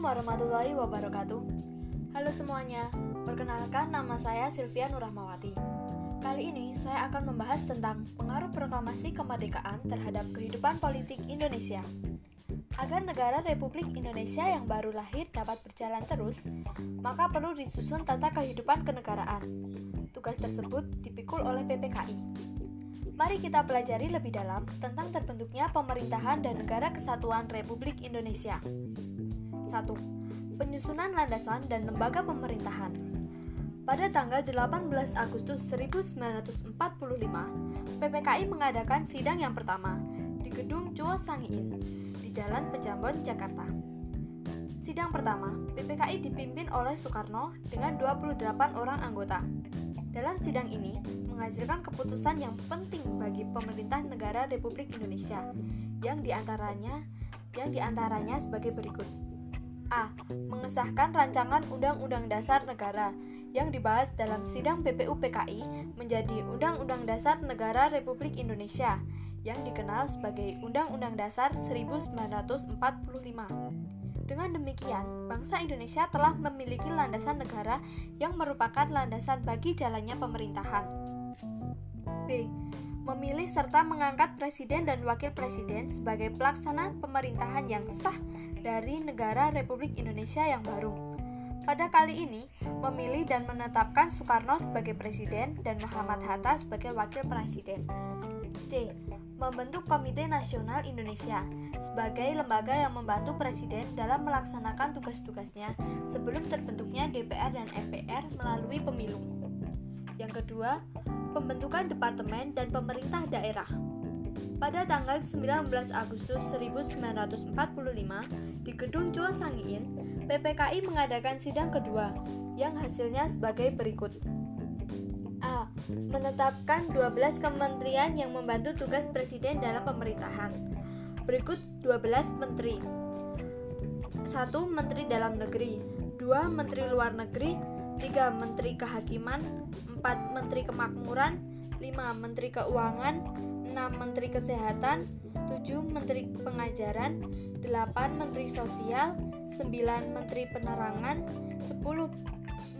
Assalamualaikum 0.00 0.24
warahmatullahi 0.32 0.72
wabarakatuh. 0.80 1.40
Halo 2.16 2.30
semuanya, 2.32 2.88
perkenalkan 3.20 3.92
nama 3.92 4.16
saya 4.16 4.48
Sylvia 4.48 4.88
Nurahmawati. 4.88 5.52
Kali 6.24 6.48
ini 6.48 6.72
saya 6.80 7.12
akan 7.12 7.28
membahas 7.28 7.68
tentang 7.68 8.08
pengaruh 8.16 8.48
proklamasi 8.48 9.12
kemerdekaan 9.12 9.76
terhadap 9.84 10.24
kehidupan 10.32 10.80
politik 10.80 11.20
Indonesia. 11.28 11.84
Agar 12.80 13.04
negara 13.04 13.44
Republik 13.44 13.92
Indonesia 13.92 14.40
yang 14.40 14.64
baru 14.64 14.88
lahir 14.88 15.28
dapat 15.36 15.60
berjalan 15.60 16.00
terus, 16.08 16.40
maka 17.04 17.28
perlu 17.28 17.52
disusun 17.52 18.00
tata 18.00 18.32
kehidupan 18.32 18.80
kenegaraan. 18.88 19.44
Tugas 20.16 20.40
tersebut 20.40 20.88
dipikul 21.04 21.44
oleh 21.44 21.60
PPKI. 21.68 22.16
Mari 23.20 23.36
kita 23.36 23.68
pelajari 23.68 24.08
lebih 24.08 24.32
dalam 24.32 24.64
tentang 24.80 25.12
terbentuknya 25.12 25.68
pemerintahan 25.68 26.40
dan 26.40 26.56
negara 26.56 26.88
kesatuan 26.88 27.52
Republik 27.52 28.00
Indonesia. 28.00 28.64
1. 29.70 30.58
Penyusunan 30.58 31.14
landasan 31.14 31.62
dan 31.70 31.86
lembaga 31.86 32.26
pemerintahan. 32.26 32.90
Pada 33.86 34.10
tanggal 34.10 34.42
18 34.42 35.14
Agustus 35.14 35.62
1945, 35.70 36.74
PPKI 38.02 38.44
mengadakan 38.50 39.06
sidang 39.06 39.38
yang 39.38 39.54
pertama 39.54 39.96
di 40.42 40.50
Gedung 40.50 40.90
Chuo 40.92 41.14
Sangiin 41.14 41.78
di 42.18 42.28
Jalan 42.34 42.74
Pejambon, 42.74 43.22
Jakarta. 43.22 43.64
Sidang 44.82 45.14
pertama, 45.14 45.54
PPKI 45.78 46.18
dipimpin 46.18 46.66
oleh 46.74 46.98
Soekarno 46.98 47.54
dengan 47.70 47.94
28 47.94 48.74
orang 48.74 48.98
anggota. 49.06 49.38
Dalam 50.10 50.34
sidang 50.34 50.66
ini, 50.66 50.98
menghasilkan 51.30 51.86
keputusan 51.86 52.42
yang 52.42 52.58
penting 52.66 53.06
bagi 53.22 53.46
pemerintah 53.46 54.02
negara 54.02 54.50
Republik 54.50 54.90
Indonesia, 54.98 55.54
yang 56.02 56.18
di 56.20 56.34
antaranya 56.34 57.06
yang 57.58 57.70
di 57.74 57.82
antaranya 57.82 58.38
sebagai 58.38 58.70
berikut. 58.74 59.29
A. 59.90 60.06
Mengesahkan 60.30 61.10
rancangan 61.10 61.66
Undang-Undang 61.66 62.30
Dasar 62.30 62.62
Negara 62.62 63.10
yang 63.50 63.74
dibahas 63.74 64.14
dalam 64.14 64.46
sidang 64.46 64.86
PPU 64.86 65.18
PKI 65.18 65.66
menjadi 65.98 66.46
Undang-Undang 66.46 67.10
Dasar 67.10 67.42
Negara 67.42 67.90
Republik 67.90 68.38
Indonesia 68.38 69.02
yang 69.42 69.58
dikenal 69.66 70.06
sebagai 70.06 70.62
Undang-Undang 70.62 71.18
Dasar 71.18 71.50
1945. 71.58 72.14
Dengan 74.30 74.54
demikian, 74.54 75.26
bangsa 75.26 75.58
Indonesia 75.58 76.06
telah 76.14 76.38
memiliki 76.38 76.86
landasan 76.86 77.42
negara 77.42 77.82
yang 78.22 78.38
merupakan 78.38 78.86
landasan 78.86 79.42
bagi 79.42 79.74
jalannya 79.74 80.14
pemerintahan. 80.14 80.86
B. 82.30 82.46
Memilih 83.10 83.50
serta 83.50 83.82
mengangkat 83.82 84.38
presiden 84.38 84.86
dan 84.86 85.02
wakil 85.02 85.34
presiden 85.34 85.90
sebagai 85.90 86.30
pelaksana 86.38 86.94
pemerintahan 87.02 87.66
yang 87.66 87.82
sah 87.98 88.14
dari 88.60 89.00
negara 89.00 89.48
Republik 89.50 89.96
Indonesia 89.96 90.44
yang 90.44 90.60
baru. 90.62 90.92
Pada 91.64 91.92
kali 91.92 92.24
ini, 92.24 92.48
memilih 92.80 93.28
dan 93.28 93.44
menetapkan 93.44 94.08
Soekarno 94.12 94.56
sebagai 94.56 94.96
presiden 94.96 95.60
dan 95.60 95.76
Muhammad 95.80 96.24
Hatta 96.24 96.56
sebagai 96.56 96.96
wakil 96.96 97.20
presiden. 97.28 97.84
C. 98.70 98.94
Membentuk 99.40 99.88
Komite 99.88 100.28
Nasional 100.28 100.84
Indonesia 100.84 101.40
sebagai 101.80 102.36
lembaga 102.36 102.76
yang 102.76 102.92
membantu 102.92 103.34
presiden 103.40 103.88
dalam 103.96 104.22
melaksanakan 104.28 105.00
tugas-tugasnya 105.00 105.72
sebelum 106.12 106.44
terbentuknya 106.48 107.08
DPR 107.08 107.50
dan 107.50 107.68
MPR 107.72 108.28
melalui 108.36 108.78
pemilu. 108.84 109.20
Yang 110.20 110.44
kedua, 110.44 110.84
pembentukan 111.32 111.88
departemen 111.88 112.52
dan 112.52 112.68
pemerintah 112.68 113.24
daerah. 113.32 113.89
Pada 114.60 114.84
tanggal 114.84 115.24
19 115.24 115.72
Agustus 115.88 116.44
1945 116.52 117.56
di 118.60 118.76
Gedung 118.76 119.08
Chua 119.08 119.32
Sangiin, 119.32 119.88
PPKI 120.28 120.84
mengadakan 120.84 121.40
sidang 121.40 121.72
kedua 121.72 122.12
yang 122.60 122.76
hasilnya 122.76 123.24
sebagai 123.32 123.72
berikut. 123.72 124.20
A. 125.40 125.64
Menetapkan 125.88 126.92
12 126.92 127.40
kementerian 127.40 128.12
yang 128.12 128.36
membantu 128.36 128.84
tugas 128.84 129.08
presiden 129.08 129.64
dalam 129.64 129.80
pemerintahan. 129.80 130.52
Berikut 131.24 131.56
12 131.80 132.36
menteri. 132.36 132.76
1. 134.28 134.28
Menteri 134.68 135.08
Dalam 135.08 135.40
Negeri 135.40 135.80
2. 136.20 136.52
Menteri 136.52 136.84
Luar 136.92 137.16
Negeri 137.16 137.56
3. 137.96 138.28
Menteri 138.36 138.76
Kehakiman 138.76 139.40
4. 140.04 140.36
Menteri 140.36 140.68
Kemakmuran 140.68 141.40
5. 141.80 142.20
Menteri 142.20 142.52
Keuangan 142.52 143.48
6 143.70 143.96
Menteri 143.96 144.28
Kesehatan, 144.28 145.06
7 145.32 145.94
Menteri 145.94 146.26
Pengajaran, 146.26 147.22
8 147.62 148.20
Menteri 148.20 148.50
Sosial, 148.50 149.14
9 149.56 150.14
Menteri 150.14 150.50
Penerangan, 150.50 151.22
10 151.70 151.80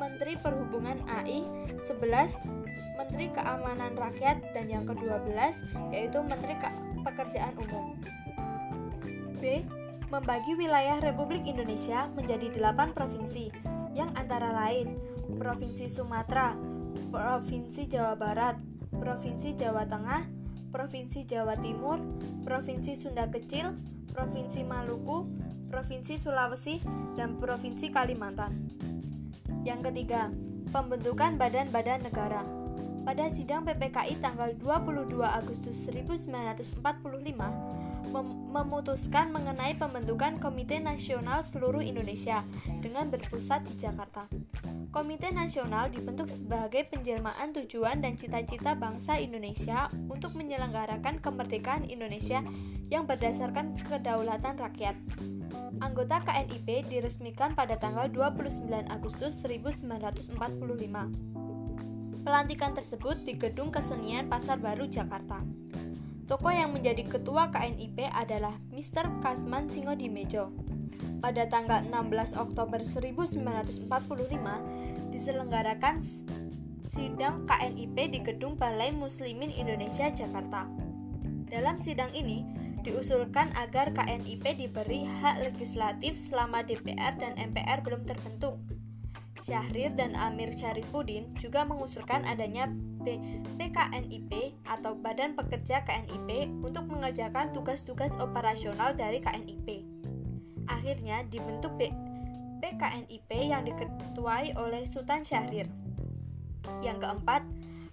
Menteri 0.00 0.34
Perhubungan 0.40 0.98
AI, 1.06 1.46
11 1.86 2.34
Menteri 2.98 3.26
Keamanan 3.32 3.96
Rakyat 3.96 4.52
dan 4.52 4.66
yang 4.68 4.84
ke-12 4.84 5.56
yaitu 5.94 6.18
Menteri 6.20 6.54
Pekerjaan 7.00 7.54
Umum. 7.56 7.96
B. 9.40 9.64
Membagi 10.10 10.58
wilayah 10.58 10.98
Republik 10.98 11.46
Indonesia 11.46 12.10
menjadi 12.18 12.50
8 12.50 12.92
provinsi 12.92 13.48
yang 13.94 14.10
antara 14.18 14.50
lain 14.52 14.98
Provinsi 15.38 15.86
Sumatera, 15.86 16.58
Provinsi 17.14 17.86
Jawa 17.86 18.18
Barat, 18.18 18.58
Provinsi 18.90 19.54
Jawa 19.54 19.86
Tengah, 19.86 20.39
Provinsi 20.70 21.26
Jawa 21.26 21.58
Timur, 21.58 21.98
Provinsi 22.46 22.94
Sunda 22.94 23.26
Kecil, 23.26 23.74
Provinsi 24.14 24.62
Maluku, 24.62 25.26
Provinsi 25.70 26.18
Sulawesi, 26.18 26.78
dan 27.18 27.38
Provinsi 27.38 27.90
Kalimantan. 27.90 28.70
Yang 29.66 29.90
ketiga, 29.90 30.30
pembentukan 30.70 31.36
badan-badan 31.36 32.06
negara. 32.06 32.42
Pada 33.00 33.26
sidang 33.32 33.66
PPKI 33.66 34.20
tanggal 34.22 34.54
22 34.56 35.24
Agustus 35.24 35.76
1945, 35.88 36.78
mem 38.10 38.26
memutuskan 38.50 39.30
mengenai 39.30 39.78
pembentukan 39.78 40.34
Komite 40.42 40.82
Nasional 40.82 41.46
Seluruh 41.46 41.78
Indonesia 41.78 42.42
dengan 42.82 43.06
berpusat 43.06 43.62
di 43.62 43.78
Jakarta. 43.78 44.26
Komite 44.90 45.30
Nasional 45.30 45.86
dibentuk 45.94 46.26
sebagai 46.26 46.90
penjelmaan 46.90 47.54
tujuan 47.54 48.02
dan 48.02 48.18
cita-cita 48.18 48.74
bangsa 48.74 49.22
Indonesia 49.22 49.86
untuk 50.10 50.34
menyelenggarakan 50.34 51.22
kemerdekaan 51.22 51.86
Indonesia 51.86 52.42
yang 52.90 53.06
berdasarkan 53.06 53.78
kedaulatan 53.86 54.58
rakyat. 54.58 54.98
Anggota 55.78 56.26
KNIP 56.26 56.90
diresmikan 56.90 57.54
pada 57.54 57.78
tanggal 57.78 58.10
29 58.10 58.66
Agustus 58.90 59.38
1945. 59.46 60.34
Pelantikan 62.26 62.74
tersebut 62.74 63.16
di 63.22 63.38
Gedung 63.38 63.70
Kesenian 63.70 64.26
Pasar 64.26 64.58
Baru, 64.58 64.90
Jakarta. 64.90 65.38
Tokoh 66.30 66.54
yang 66.54 66.70
menjadi 66.70 67.02
ketua 67.10 67.50
KNIP 67.50 68.06
adalah 68.06 68.54
Mr. 68.70 69.18
Kasman 69.18 69.66
Singodimejo 69.66 70.54
pada 71.18 71.50
tanggal 71.50 71.82
16 71.90 72.38
Oktober 72.38 72.78
1945 72.86 73.90
diselenggarakan 75.10 75.98
sidang 76.86 77.42
KNIP 77.50 78.14
di 78.14 78.22
Gedung 78.22 78.54
Balai 78.54 78.94
Muslimin 78.94 79.50
Indonesia 79.50 80.06
Jakarta. 80.06 80.70
Dalam 81.50 81.82
sidang 81.82 82.14
ini 82.14 82.46
diusulkan 82.86 83.50
agar 83.58 83.90
KNIP 83.90 84.54
diberi 84.54 85.10
hak 85.10 85.42
legislatif 85.50 86.14
selama 86.14 86.62
DPR 86.62 87.18
dan 87.18 87.34
MPR 87.42 87.82
belum 87.82 88.06
terbentuk. 88.06 88.54
Syahrir 89.42 89.98
dan 89.98 90.14
Amir 90.14 90.54
Syarifuddin 90.54 91.34
juga 91.42 91.66
mengusulkan 91.66 92.22
adanya 92.22 92.70
PKNIP 93.02 94.60
atau 94.68 94.96
Badan 94.96 95.34
Pekerja 95.34 95.82
KNIP 95.84 96.50
untuk 96.60 96.86
mengerjakan 96.86 97.52
tugas-tugas 97.56 98.12
operasional 98.20 98.92
dari 98.92 99.18
KNIP 99.24 100.00
akhirnya 100.70 101.26
dibentuk 101.26 101.74
BKNIP 102.62 103.30
yang 103.34 103.66
diketuai 103.66 104.54
oleh 104.54 104.86
Sultan 104.86 105.26
Syahrir. 105.26 105.66
Yang 106.80 107.02
keempat, 107.02 107.42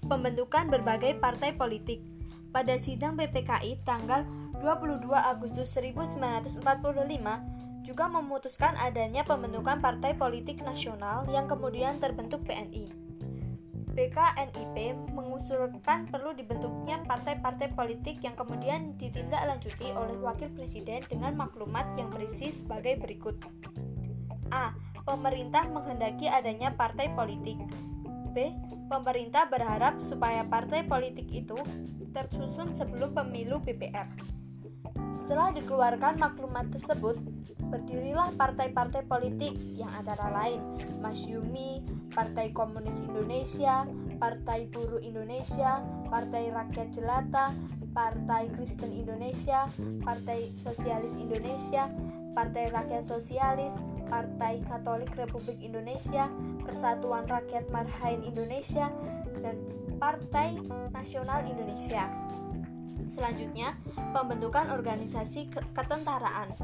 pembentukan 0.06 0.70
berbagai 0.70 1.18
partai 1.18 1.58
politik. 1.58 2.06
Pada 2.54 2.78
sidang 2.80 3.18
PPKI 3.20 3.84
tanggal 3.84 4.24
22 4.62 5.04
Agustus 5.14 5.68
1945 5.76 6.64
juga 7.84 8.06
memutuskan 8.12 8.76
adanya 8.80 9.24
pembentukan 9.24 9.80
partai 9.80 10.16
politik 10.16 10.60
nasional 10.64 11.24
yang 11.32 11.48
kemudian 11.48 12.00
terbentuk 12.00 12.44
PNI. 12.44 13.07
BKNIP 13.98 15.10
mengusulkan 15.10 16.06
perlu 16.14 16.38
dibentuknya 16.38 17.02
partai-partai 17.10 17.74
politik 17.74 18.22
yang 18.22 18.38
kemudian 18.38 18.94
ditindaklanjuti 19.02 19.90
oleh 19.90 20.14
wakil 20.22 20.54
presiden 20.54 21.02
dengan 21.10 21.34
maklumat 21.34 21.98
yang 21.98 22.14
berisi 22.14 22.54
sebagai 22.54 23.02
berikut. 23.02 23.42
A. 24.54 24.78
Pemerintah 25.02 25.66
menghendaki 25.66 26.30
adanya 26.30 26.78
partai 26.78 27.10
politik. 27.18 27.58
B. 28.38 28.54
Pemerintah 28.86 29.50
berharap 29.50 29.98
supaya 29.98 30.46
partai 30.46 30.86
politik 30.86 31.34
itu 31.34 31.58
tersusun 32.14 32.78
sebelum 32.78 33.18
pemilu 33.18 33.58
PPR. 33.66 34.37
Setelah 35.28 35.52
dikeluarkan 35.52 36.24
maklumat 36.24 36.72
tersebut, 36.72 37.20
berdirilah 37.68 38.32
partai-partai 38.40 39.04
politik 39.12 39.60
yang 39.76 39.92
antara 39.92 40.32
lain 40.32 40.64
Masyumi, 41.04 41.84
Partai 42.16 42.56
Komunis 42.56 42.96
Indonesia, 43.04 43.84
Partai 44.24 44.72
Buruh 44.72 45.04
Indonesia, 45.04 45.84
Partai 46.08 46.48
Rakyat 46.48 46.96
Jelata, 46.96 47.52
Partai 47.92 48.48
Kristen 48.56 48.96
Indonesia, 48.96 49.68
Partai 50.00 50.56
Sosialis 50.56 51.20
Indonesia, 51.20 51.92
Partai 52.32 52.72
Rakyat 52.72 53.04
Sosialis, 53.12 53.76
Partai 54.08 54.64
Katolik 54.64 55.12
Republik 55.20 55.60
Indonesia, 55.60 56.32
Persatuan 56.64 57.28
Rakyat 57.28 57.68
Marhain 57.76 58.24
Indonesia, 58.24 58.88
dan 59.44 59.60
Partai 60.00 60.56
Nasional 60.96 61.44
Indonesia. 61.52 62.08
Selanjutnya, 63.12 63.76
pembentukan 64.16 64.72
organisasi 64.72 65.52
ketentaraan. 65.76 66.56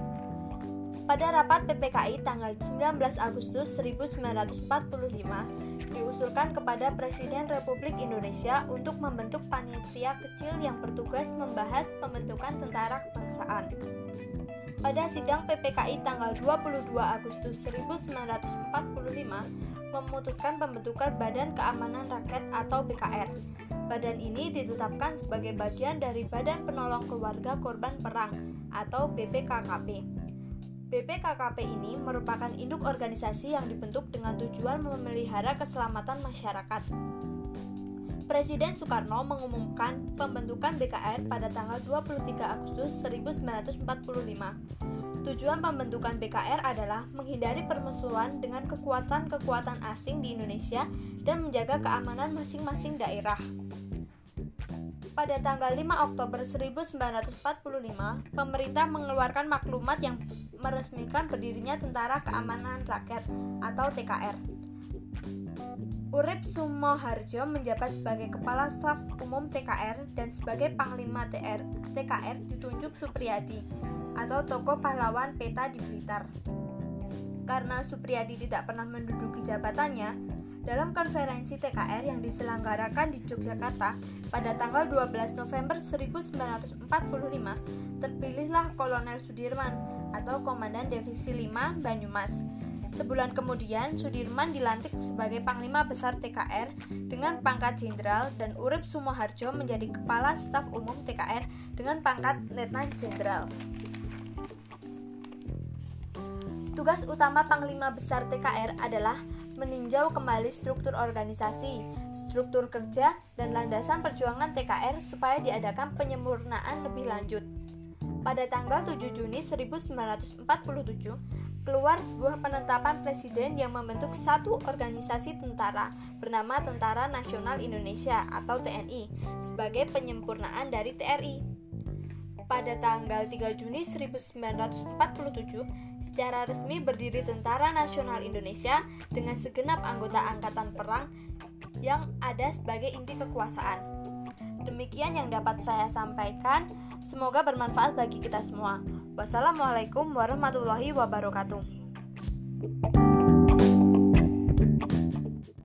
Pada 1.04 1.36
rapat 1.36 1.68
PPKI 1.68 2.24
tanggal 2.24 2.56
19 2.80 3.20
Agustus 3.20 3.76
1945, 3.76 4.72
diusulkan 5.92 6.56
kepada 6.56 6.96
Presiden 6.96 7.52
Republik 7.52 7.92
Indonesia 8.00 8.64
untuk 8.72 8.96
membentuk 9.04 9.44
panitia 9.52 10.16
kecil 10.24 10.56
yang 10.64 10.80
bertugas 10.80 11.28
membahas 11.36 11.84
pembentukan 12.00 12.56
tentara 12.64 13.04
kebangsaan. 13.12 13.68
Pada 14.84 15.08
sidang 15.08 15.48
PPKI 15.48 16.04
tanggal 16.04 16.36
22 16.44 16.92
Agustus 17.00 17.56
1945, 17.64 18.76
memutuskan 19.96 20.60
pembentukan 20.60 21.16
Badan 21.16 21.56
Keamanan 21.56 22.12
Rakyat 22.12 22.44
atau 22.52 22.84
BKR. 22.84 23.32
Badan 23.88 24.20
ini 24.20 24.52
ditetapkan 24.52 25.16
sebagai 25.16 25.56
bagian 25.56 26.04
dari 26.04 26.28
Badan 26.28 26.68
Penolong 26.68 27.08
Keluarga 27.08 27.56
Korban 27.64 27.96
Perang 28.04 28.36
atau 28.76 29.08
BPKKP. 29.08 30.04
BPKKP 30.92 31.64
ini 31.64 31.96
merupakan 31.96 32.52
induk 32.52 32.84
organisasi 32.84 33.56
yang 33.56 33.64
dibentuk 33.72 34.12
dengan 34.12 34.36
tujuan 34.36 34.84
memelihara 34.84 35.56
keselamatan 35.56 36.20
masyarakat. 36.28 36.84
Presiden 38.24 38.72
Soekarno 38.80 39.20
mengumumkan 39.28 40.16
pembentukan 40.16 40.80
BKR 40.80 41.28
pada 41.28 41.52
tanggal 41.52 41.76
23 41.84 42.24
Agustus 42.40 42.96
1945. 43.04 43.84
Tujuan 45.28 45.60
pembentukan 45.60 46.16
BKR 46.16 46.64
adalah 46.64 47.04
menghindari 47.12 47.68
permusuhan 47.68 48.40
dengan 48.40 48.64
kekuatan-kekuatan 48.68 49.84
asing 49.92 50.24
di 50.24 50.40
Indonesia 50.40 50.88
dan 51.28 51.44
menjaga 51.44 51.84
keamanan 51.84 52.32
masing-masing 52.32 52.96
daerah. 52.96 53.40
Pada 55.14 55.38
tanggal 55.44 55.76
5 55.76 56.06
Oktober 56.10 56.42
1945, 56.48 58.34
pemerintah 58.34 58.86
mengeluarkan 58.88 59.46
maklumat 59.46 60.00
yang 60.00 60.18
meresmikan 60.64 61.28
berdirinya 61.28 61.76
Tentara 61.76 62.24
Keamanan 62.24 62.82
Rakyat 62.88 63.28
atau 63.62 63.88
TKR. 63.94 64.53
Urip 66.14 66.46
Sumoharjo 66.54 67.42
menjabat 67.50 67.98
sebagai 67.98 68.38
Kepala 68.38 68.70
Staf 68.70 69.02
Umum 69.18 69.50
TKR 69.50 70.06
dan 70.14 70.30
sebagai 70.30 70.70
Panglima 70.78 71.26
TR, 71.26 71.58
TKR 71.98 72.38
ditunjuk 72.54 72.94
Supriyadi 72.94 73.58
atau 74.14 74.46
tokoh 74.46 74.78
pahlawan 74.78 75.34
peta 75.42 75.74
di 75.74 75.82
Blitar. 75.82 76.30
Karena 77.50 77.82
Supriyadi 77.82 78.46
tidak 78.46 78.70
pernah 78.70 78.86
menduduki 78.86 79.42
jabatannya, 79.42 80.14
dalam 80.62 80.94
konferensi 80.94 81.58
TKR 81.58 82.06
yang 82.06 82.22
diselenggarakan 82.22 83.10
di 83.10 83.20
Yogyakarta 83.26 83.98
pada 84.30 84.54
tanggal 84.54 84.86
12 84.86 85.34
November 85.34 85.82
1945, 85.82 86.78
terpilihlah 88.00 88.70
Kolonel 88.78 89.18
Sudirman 89.18 89.76
atau 90.14 90.46
Komandan 90.46 90.94
Divisi 90.94 91.34
5 91.34 91.82
Banyumas. 91.82 92.63
Sebulan 92.94 93.34
kemudian, 93.34 93.98
Sudirman 93.98 94.54
dilantik 94.54 94.94
sebagai 95.02 95.42
Panglima 95.42 95.82
Besar 95.82 96.14
TKR 96.22 96.70
dengan 97.10 97.42
pangkat 97.42 97.82
jenderal 97.82 98.30
dan 98.38 98.54
Urip 98.54 98.86
Sumoharjo 98.86 99.50
menjadi 99.50 99.90
Kepala 99.90 100.38
Staf 100.38 100.70
Umum 100.70 101.02
TKR 101.02 101.42
dengan 101.74 102.06
pangkat 102.06 102.46
Letnan 102.54 102.94
Jenderal. 102.94 103.50
Tugas 106.78 107.02
utama 107.10 107.42
Panglima 107.50 107.90
Besar 107.90 108.30
TKR 108.30 108.78
adalah 108.78 109.18
meninjau 109.58 110.14
kembali 110.14 110.54
struktur 110.54 110.94
organisasi, 110.94 111.82
struktur 112.30 112.70
kerja, 112.70 113.18
dan 113.38 113.58
landasan 113.58 114.06
perjuangan 114.06 114.54
TKR 114.54 115.02
supaya 115.02 115.42
diadakan 115.42 115.98
penyempurnaan 115.98 116.86
lebih 116.86 117.10
lanjut. 117.10 117.46
Pada 118.22 118.46
tanggal 118.50 118.86
7 118.86 119.18
Juni 119.18 119.42
1947, 119.42 120.46
keluar 121.64 121.96
sebuah 122.00 122.44
penetapan 122.44 123.00
presiden 123.08 123.56
yang 123.56 123.72
membentuk 123.72 124.12
satu 124.12 124.60
organisasi 124.68 125.40
tentara 125.40 125.96
bernama 126.20 126.60
Tentara 126.60 127.08
Nasional 127.08 127.64
Indonesia 127.64 128.28
atau 128.32 128.60
TNI 128.60 129.08
sebagai 129.48 129.88
penyempurnaan 129.92 130.72
dari 130.72 130.96
TRI. 130.96 131.40
Pada 132.44 132.76
tanggal 132.84 133.32
3 133.32 133.56
Juni 133.56 133.88
1947, 133.88 135.64
secara 136.04 136.44
resmi 136.44 136.84
berdiri 136.84 137.24
Tentara 137.24 137.72
Nasional 137.72 138.20
Indonesia 138.22 138.84
dengan 139.10 139.40
segenap 139.40 139.80
anggota 139.82 140.20
angkatan 140.20 140.76
perang 140.76 141.08
yang 141.80 142.12
ada 142.20 142.52
sebagai 142.52 142.92
inti 142.92 143.16
kekuasaan. 143.16 143.80
Demikian 144.68 145.16
yang 145.16 145.32
dapat 145.32 145.64
saya 145.64 145.88
sampaikan. 145.92 146.68
Semoga 147.08 147.44
bermanfaat 147.44 148.00
bagi 148.00 148.24
kita 148.24 148.40
semua. 148.42 148.80
Wassalamualaikum 149.14 150.16
warahmatullahi 150.16 150.96
wabarakatuh. 150.96 153.03